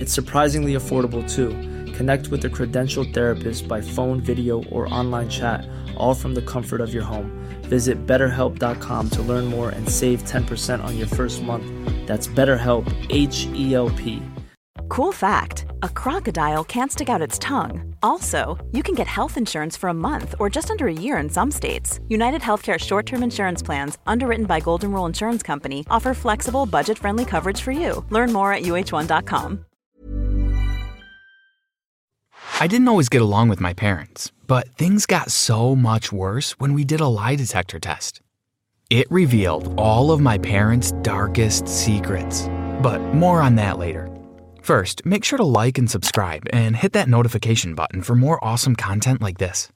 [0.00, 1.50] It's surprisingly affordable too.
[1.92, 6.80] Connect with a credentialed therapist by phone, video, or online chat, all from the comfort
[6.80, 7.30] of your home.
[7.64, 11.66] Visit betterhelp.com to learn more and save 10% on your first month.
[12.06, 14.22] That's BetterHelp, H E L P.
[14.88, 17.94] Cool fact a crocodile can't stick out its tongue.
[18.02, 21.28] Also, you can get health insurance for a month or just under a year in
[21.28, 22.00] some states.
[22.08, 26.98] United Healthcare short term insurance plans, underwritten by Golden Rule Insurance Company, offer flexible, budget
[26.98, 28.04] friendly coverage for you.
[28.10, 29.66] Learn more at uh1.com.
[32.62, 36.74] I didn't always get along with my parents, but things got so much worse when
[36.74, 38.20] we did a lie detector test.
[38.90, 42.50] It revealed all of my parents' darkest secrets,
[42.82, 44.10] but more on that later.
[44.60, 48.76] First, make sure to like and subscribe and hit that notification button for more awesome
[48.76, 49.72] content like this.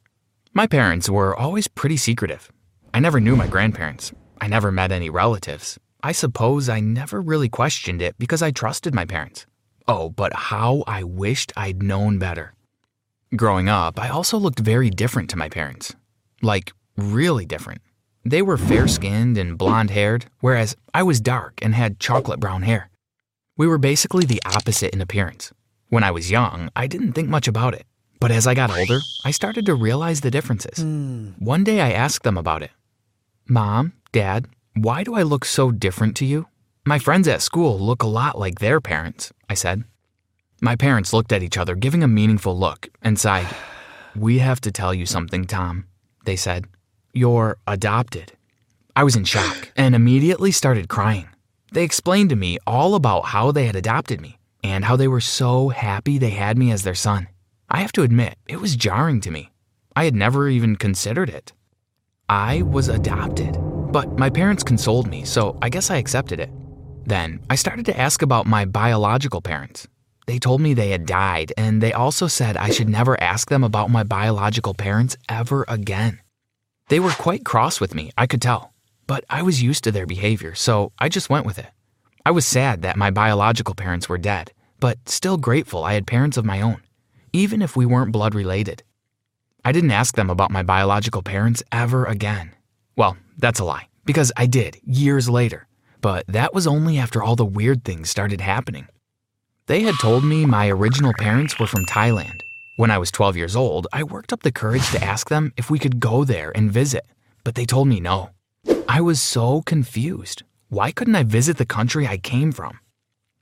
[0.53, 2.53] My parents were always pretty secretive.
[2.93, 4.13] I never knew my grandparents.
[4.43, 5.79] I never met any relatives.
[6.03, 9.47] I suppose I never really questioned it because I trusted my parents.
[9.89, 12.53] Oh, but how I wished I'd known better.
[13.37, 15.97] Growing up, I also looked very different to my parents.
[16.41, 17.81] Like, really different.
[18.25, 22.63] They were fair skinned and blonde haired, whereas I was dark and had chocolate brown
[22.63, 22.91] hair.
[23.57, 25.53] We were basically the opposite in appearance.
[25.89, 27.87] When I was young, I didn't think much about it.
[28.21, 30.79] But as I got older, I started to realize the differences.
[30.79, 31.31] Hmm.
[31.39, 32.71] One day I asked them about it
[33.49, 34.47] Mom, Dad,
[34.77, 36.47] why do I look so different to you?
[36.87, 39.85] My friends at school look a lot like their parents, I said.
[40.65, 43.55] My parents looked at each other, giving a meaningful look, and sighed.
[44.17, 45.85] We have to tell you something, Tom,
[46.25, 46.65] they said.
[47.13, 48.33] You're adopted.
[48.97, 51.29] I was in shock and immediately started crying.
[51.73, 55.21] They explained to me all about how they had adopted me and how they were
[55.21, 57.29] so happy they had me as their son.
[57.69, 59.51] I have to admit, it was jarring to me.
[59.95, 61.53] I had never even considered it.
[62.31, 63.59] I was adopted,
[63.93, 66.49] but my parents consoled me, so I guess I accepted it.
[67.05, 69.87] Then I started to ask about my biological parents.
[70.27, 73.63] They told me they had died, and they also said I should never ask them
[73.63, 76.21] about my biological parents ever again.
[76.89, 78.73] They were quite cross with me, I could tell,
[79.07, 81.67] but I was used to their behavior, so I just went with it.
[82.25, 86.37] I was sad that my biological parents were dead, but still grateful I had parents
[86.37, 86.83] of my own,
[87.33, 88.83] even if we weren't blood related.
[89.65, 92.53] I didn't ask them about my biological parents ever again.
[92.97, 95.67] Well, that's a lie, because I did years later,
[96.01, 98.89] but that was only after all the weird things started happening.
[99.67, 102.43] They had told me my original parents were from Thailand.
[102.77, 105.71] When I was 12 years old, I worked up the courage to ask them if
[105.71, 107.07] we could go there and visit,
[107.45, 108.29] but they told me no.
[108.87, 110.43] I was so confused.
[110.69, 112.79] Why couldn't I visit the country I came from?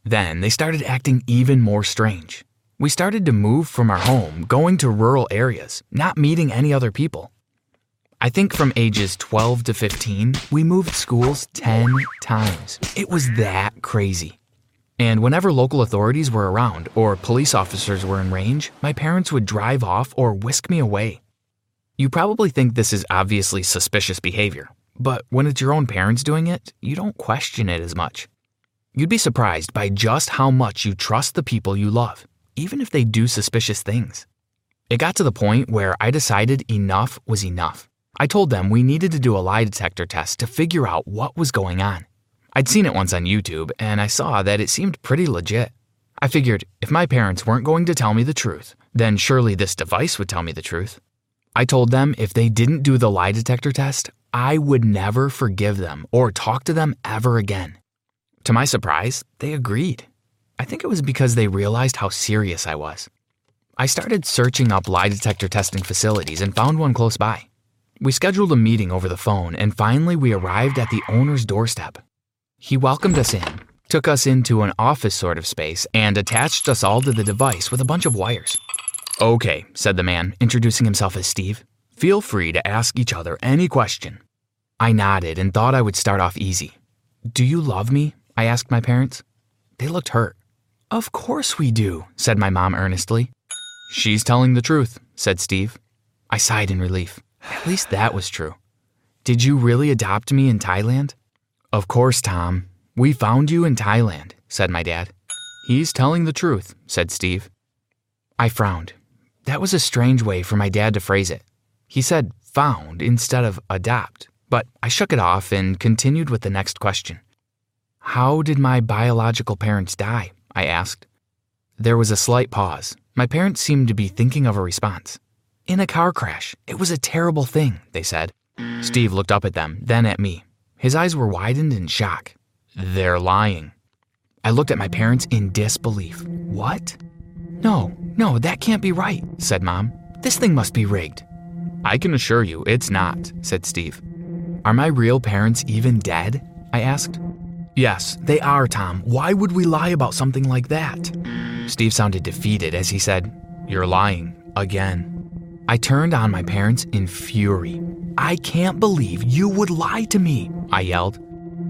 [0.05, 2.45] Then they started acting even more strange.
[2.79, 6.93] We started to move from our home, going to rural areas, not meeting any other
[6.93, 7.33] people.
[8.21, 12.79] I think from ages 12 to 15, we moved schools 10 times.
[12.95, 14.39] It was that crazy.
[15.03, 19.45] And whenever local authorities were around or police officers were in range, my parents would
[19.45, 21.23] drive off or whisk me away.
[21.99, 26.47] You probably think this is obviously suspicious behavior, but when it's your own parents doing
[26.47, 28.29] it, you don't question it as much.
[28.95, 32.25] You'd be surprised by just how much you trust the people you love,
[32.55, 34.29] even if they do suspicious things.
[34.89, 37.89] It got to the point where I decided enough was enough.
[38.21, 41.37] I told them we needed to do a lie detector test to figure out what
[41.37, 42.07] was going on.
[42.55, 45.73] I'd seen it once on YouTube, and I saw that it seemed pretty legit.
[46.21, 49.75] I figured if my parents weren't going to tell me the truth, then surely this
[49.75, 51.01] device would tell me the truth.
[51.57, 55.79] I told them if they didn't do the lie detector test, I would never forgive
[55.79, 57.79] them or talk to them ever again.
[58.45, 60.07] To my surprise, they agreed.
[60.59, 63.09] I think it was because they realized how serious I was.
[63.79, 67.49] I started searching up lie detector testing facilities and found one close by.
[68.01, 71.99] We scheduled a meeting over the phone, and finally we arrived at the owner's doorstep.
[72.65, 73.43] He welcomed us in,
[73.89, 77.73] took us into an office sort of space, and attached us all to the device
[77.73, 78.57] with a bunch of wires.
[79.21, 81.65] Okay, said the man, introducing himself as Steve.
[81.97, 84.21] Feel free to ask each other any question.
[84.79, 86.75] I nodded and thought I would start off easy.
[87.29, 88.15] Do you love me?
[88.37, 89.25] I asked my parents.
[89.79, 90.37] They looked hurt.
[90.89, 93.33] Of course we do, said my mom earnestly.
[93.91, 95.79] She's telling the truth, said Steve.
[96.31, 97.19] I sighed in relief.
[97.43, 98.55] At least that was true.
[99.25, 101.15] Did you really adopt me in Thailand?
[101.73, 102.67] Of course, Tom.
[102.97, 105.11] We found you in Thailand, said my dad.
[105.67, 107.49] He's telling the truth, said Steve.
[108.39, 108.93] I frowned.
[109.47, 111.43] That was a strange way for my dad to phrase it.
[111.89, 116.51] He said found instead of adopt, but I shook it off and continued with the
[116.51, 117.21] next question.
[118.01, 120.33] How did my biological parents die?
[120.55, 121.07] I asked.
[121.79, 122.95] There was a slight pause.
[123.15, 125.19] My parents seemed to be thinking of a response.
[125.67, 126.55] In a car crash.
[126.67, 128.33] It was a terrible thing, they said.
[128.83, 130.45] Steve looked up at them, then at me.
[130.83, 132.35] His eyes were widened in shock.
[132.75, 133.71] They're lying.
[134.43, 136.27] I looked at my parents in disbelief.
[136.27, 136.97] What?
[137.63, 139.93] No, no, that can't be right, said Mom.
[140.23, 141.23] This thing must be rigged.
[141.85, 144.03] I can assure you it's not, said Steve.
[144.65, 146.45] Are my real parents even dead?
[146.73, 147.21] I asked.
[147.77, 149.03] Yes, they are, Tom.
[149.05, 151.13] Why would we lie about something like that?
[151.69, 153.31] Steve sounded defeated as he said,
[153.69, 154.35] You're lying.
[154.57, 155.13] Again.
[155.69, 157.81] I turned on my parents in fury.
[158.19, 161.19] I can't believe you would lie to me, I yelled.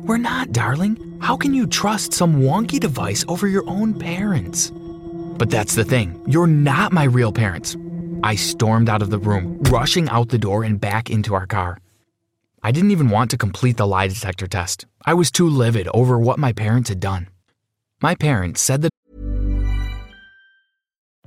[0.07, 1.19] We're not, darling.
[1.21, 4.71] How can you trust some wonky device over your own parents?
[4.71, 6.23] But that's the thing.
[6.27, 7.77] You're not my real parents.
[8.23, 11.79] I stormed out of the room, rushing out the door and back into our car.
[12.63, 14.87] I didn't even want to complete the lie detector test.
[15.05, 17.29] I was too livid over what my parents had done.
[18.01, 18.93] My parents said that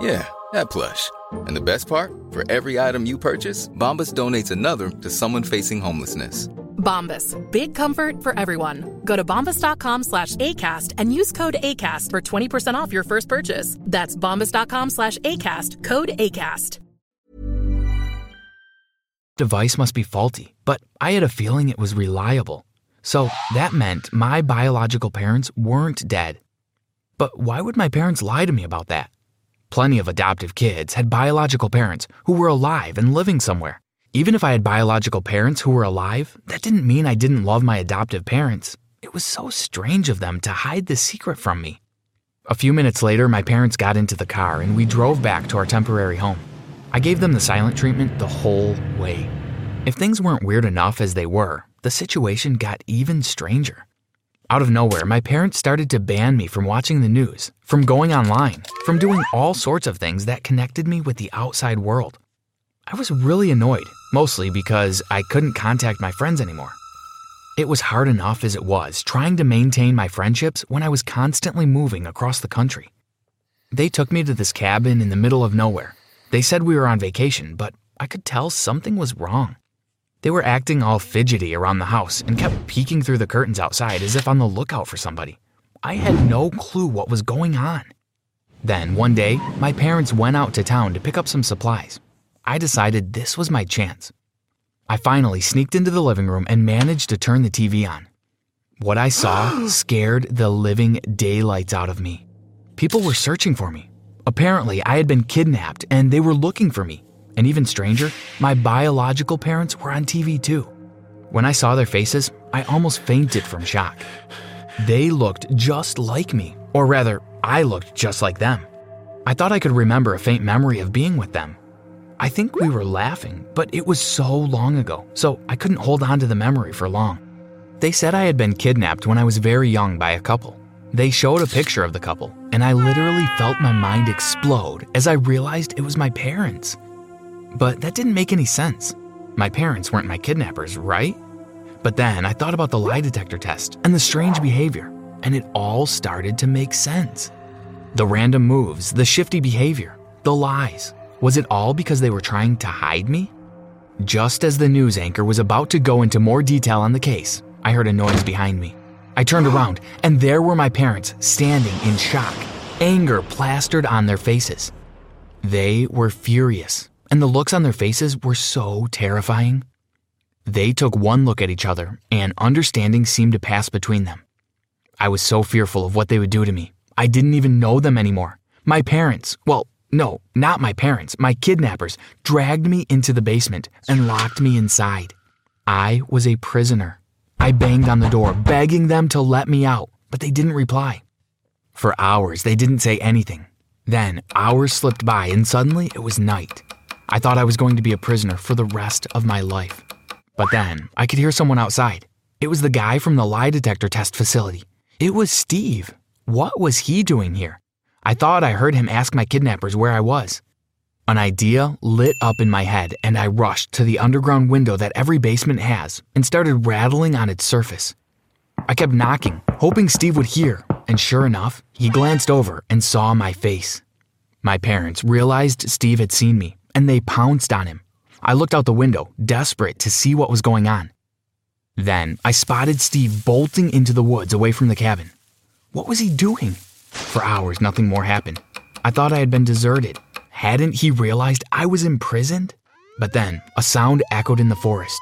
[0.00, 1.10] Yeah, that plush.
[1.32, 2.12] And the best part?
[2.30, 6.48] For every item you purchase, Bombas donates another to someone facing homelessness.
[6.76, 7.34] Bombas.
[7.50, 9.00] Big comfort for everyone.
[9.04, 13.76] Go to bombas.com slash ACAST and use code ACAST for 20% off your first purchase.
[13.80, 15.82] That's bombas.com slash ACAST.
[15.82, 16.78] Code ACAST.
[19.36, 22.64] device must be faulty, but I had a feeling it was reliable.
[23.02, 26.40] So that meant my biological parents weren't dead.
[27.18, 29.10] But why would my parents lie to me about that?
[29.76, 33.82] Plenty of adoptive kids had biological parents who were alive and living somewhere.
[34.14, 37.62] Even if I had biological parents who were alive, that didn't mean I didn't love
[37.62, 38.78] my adoptive parents.
[39.02, 41.82] It was so strange of them to hide the secret from me.
[42.46, 45.58] A few minutes later, my parents got into the car and we drove back to
[45.58, 46.40] our temporary home.
[46.94, 49.28] I gave them the silent treatment the whole way.
[49.84, 53.85] If things weren't weird enough as they were, the situation got even stranger.
[54.48, 58.14] Out of nowhere, my parents started to ban me from watching the news, from going
[58.14, 62.16] online, from doing all sorts of things that connected me with the outside world.
[62.86, 66.70] I was really annoyed, mostly because I couldn't contact my friends anymore.
[67.58, 71.02] It was hard enough as it was trying to maintain my friendships when I was
[71.02, 72.90] constantly moving across the country.
[73.72, 75.96] They took me to this cabin in the middle of nowhere.
[76.30, 79.56] They said we were on vacation, but I could tell something was wrong.
[80.26, 84.02] They were acting all fidgety around the house and kept peeking through the curtains outside
[84.02, 85.38] as if on the lookout for somebody.
[85.84, 87.84] I had no clue what was going on.
[88.64, 92.00] Then, one day, my parents went out to town to pick up some supplies.
[92.44, 94.10] I decided this was my chance.
[94.88, 98.08] I finally sneaked into the living room and managed to turn the TV on.
[98.80, 102.26] What I saw scared the living daylights out of me.
[102.74, 103.90] People were searching for me.
[104.26, 107.04] Apparently, I had been kidnapped and they were looking for me.
[107.36, 110.62] And even stranger, my biological parents were on TV too.
[111.30, 113.98] When I saw their faces, I almost fainted from shock.
[114.86, 118.66] They looked just like me, or rather, I looked just like them.
[119.26, 121.56] I thought I could remember a faint memory of being with them.
[122.18, 126.02] I think we were laughing, but it was so long ago, so I couldn't hold
[126.02, 127.18] on to the memory for long.
[127.80, 130.58] They said I had been kidnapped when I was very young by a couple.
[130.94, 135.06] They showed a picture of the couple, and I literally felt my mind explode as
[135.06, 136.78] I realized it was my parents.
[137.58, 138.94] But that didn't make any sense.
[139.34, 141.16] My parents weren't my kidnappers, right?
[141.82, 145.46] But then I thought about the lie detector test and the strange behavior, and it
[145.54, 147.30] all started to make sense.
[147.94, 150.92] The random moves, the shifty behavior, the lies.
[151.22, 153.30] Was it all because they were trying to hide me?
[154.04, 157.42] Just as the news anchor was about to go into more detail on the case,
[157.64, 158.74] I heard a noise behind me.
[159.16, 162.34] I turned around, and there were my parents standing in shock,
[162.82, 164.72] anger plastered on their faces.
[165.42, 169.64] They were furious, and the looks on their faces were so terrifying.
[170.44, 174.22] They took one look at each other, and understanding seemed to pass between them.
[174.98, 176.72] I was so fearful of what they would do to me.
[176.96, 178.38] I didn't even know them anymore.
[178.64, 184.06] My parents, well, no, not my parents, my kidnappers, dragged me into the basement and
[184.06, 185.14] locked me inside.
[185.66, 187.00] I was a prisoner.
[187.38, 191.02] I banged on the door, begging them to let me out, but they didn't reply.
[191.72, 193.46] For hours, they didn't say anything.
[193.84, 196.62] Then, hours slipped by, and suddenly it was night.
[197.08, 199.82] I thought I was going to be a prisoner for the rest of my life.
[200.36, 202.06] But then, I could hear someone outside.
[202.40, 204.64] It was the guy from the lie detector test facility.
[204.98, 205.94] It was Steve.
[206.24, 207.60] What was he doing here?
[208.02, 210.42] I thought I heard him ask my kidnappers where I was.
[211.08, 214.92] An idea lit up in my head, and I rushed to the underground window that
[214.96, 217.94] every basement has and started rattling on its surface.
[218.68, 223.14] I kept knocking, hoping Steve would hear, and sure enough, he glanced over and saw
[223.14, 223.82] my face.
[224.42, 227.80] My parents realized Steve had seen me, and they pounced on him.
[228.22, 230.92] I looked out the window, desperate to see what was going on.
[231.74, 235.10] Then I spotted Steve bolting into the woods away from the cabin.
[235.72, 236.52] What was he doing?
[236.90, 238.42] For hours, nothing more happened.
[238.84, 239.98] I thought I had been deserted.
[240.28, 242.54] Hadn't he realized I was imprisoned?
[243.00, 245.00] But then a sound echoed in the forest.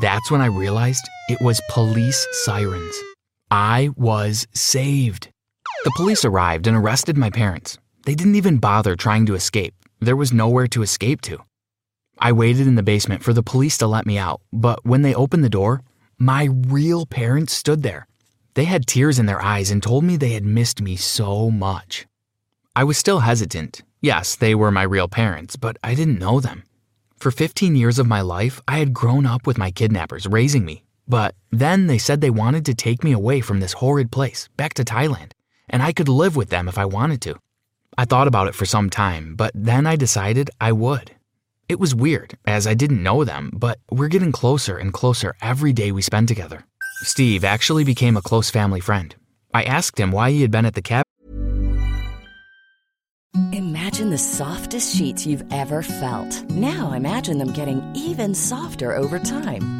[0.00, 2.94] That's when I realized it was police sirens.
[3.50, 5.28] I was saved.
[5.84, 7.76] The police arrived and arrested my parents.
[8.06, 9.74] They didn't even bother trying to escape.
[10.02, 11.38] There was nowhere to escape to.
[12.18, 15.14] I waited in the basement for the police to let me out, but when they
[15.14, 15.82] opened the door,
[16.18, 18.06] my real parents stood there.
[18.54, 22.06] They had tears in their eyes and told me they had missed me so much.
[22.74, 23.82] I was still hesitant.
[24.00, 26.64] Yes, they were my real parents, but I didn't know them.
[27.18, 30.84] For 15 years of my life, I had grown up with my kidnappers raising me.
[31.06, 34.72] But then they said they wanted to take me away from this horrid place, back
[34.74, 35.32] to Thailand,
[35.68, 37.34] and I could live with them if I wanted to.
[37.98, 41.12] I thought about it for some time, but then I decided I would.
[41.68, 45.72] It was weird, as I didn't know them, but we're getting closer and closer every
[45.72, 46.64] day we spend together.
[47.02, 49.14] Steve actually became a close family friend.
[49.54, 51.04] I asked him why he had been at the cabin.
[53.52, 56.42] Imagine the softest sheets you've ever felt.
[56.50, 59.79] Now imagine them getting even softer over time.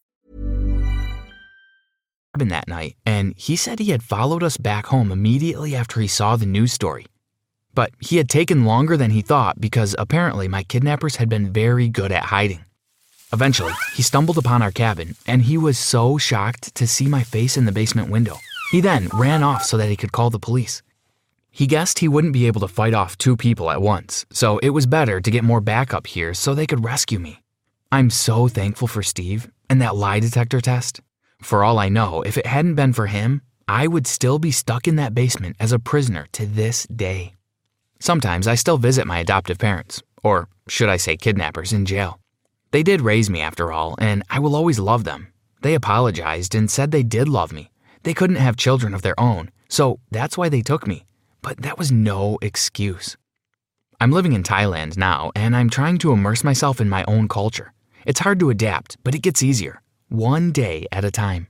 [2.39, 6.35] That night, and he said he had followed us back home immediately after he saw
[6.35, 7.05] the news story.
[7.73, 11.87] But he had taken longer than he thought because apparently my kidnappers had been very
[11.87, 12.65] good at hiding.
[13.33, 17.57] Eventually, he stumbled upon our cabin, and he was so shocked to see my face
[17.57, 18.35] in the basement window.
[18.71, 20.81] He then ran off so that he could call the police.
[21.49, 24.69] He guessed he wouldn't be able to fight off two people at once, so it
[24.69, 27.41] was better to get more backup here so they could rescue me.
[27.91, 31.01] I'm so thankful for Steve and that lie detector test.
[31.41, 34.87] For all I know, if it hadn't been for him, I would still be stuck
[34.87, 37.33] in that basement as a prisoner to this day.
[37.99, 42.19] Sometimes I still visit my adoptive parents, or should I say kidnappers, in jail.
[42.71, 45.33] They did raise me after all, and I will always love them.
[45.61, 47.71] They apologized and said they did love me.
[48.03, 51.05] They couldn't have children of their own, so that's why they took me.
[51.41, 53.17] But that was no excuse.
[53.99, 57.73] I'm living in Thailand now, and I'm trying to immerse myself in my own culture.
[58.05, 59.80] It's hard to adapt, but it gets easier,
[60.11, 61.47] one day at a time.